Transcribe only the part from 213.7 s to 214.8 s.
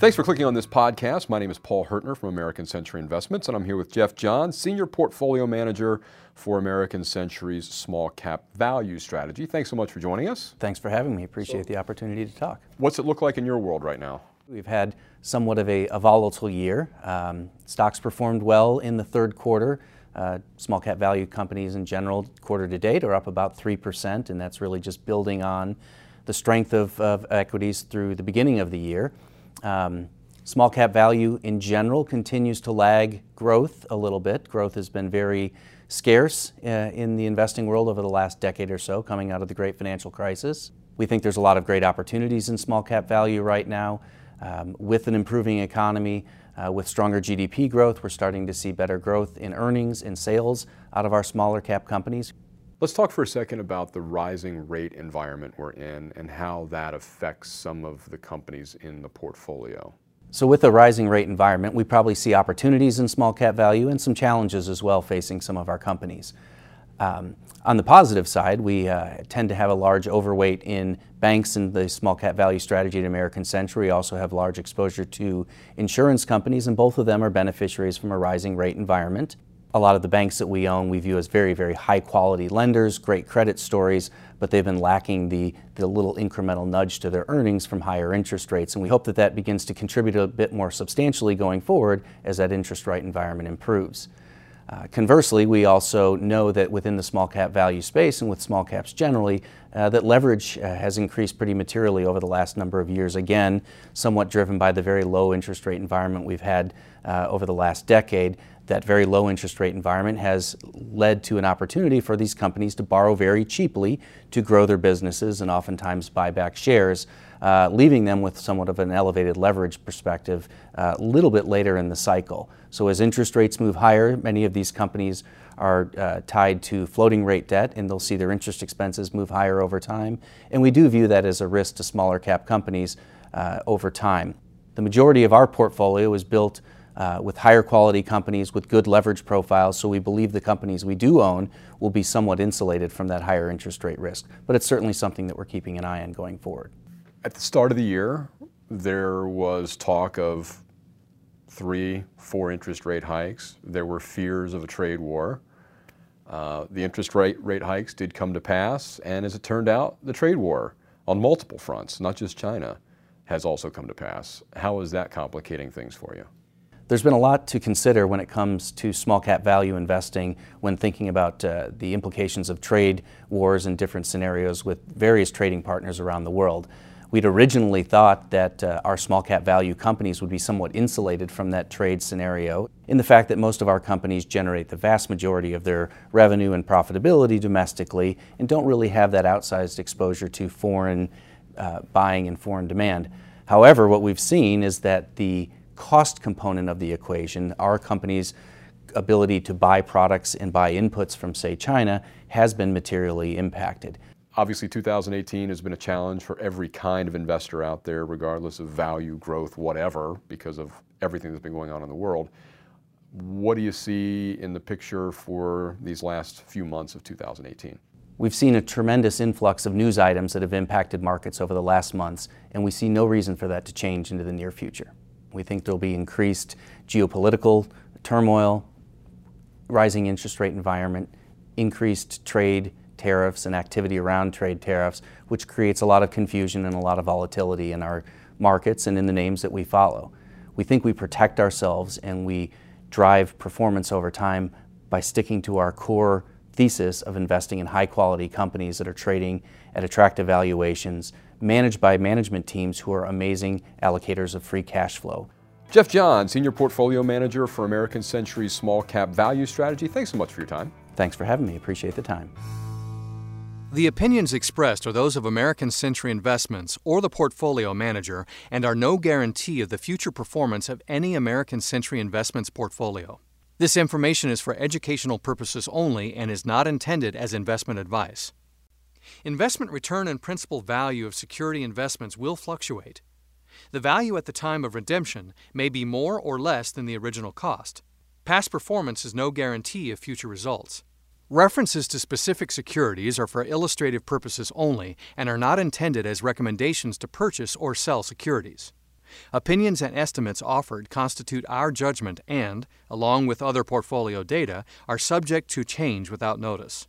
see in the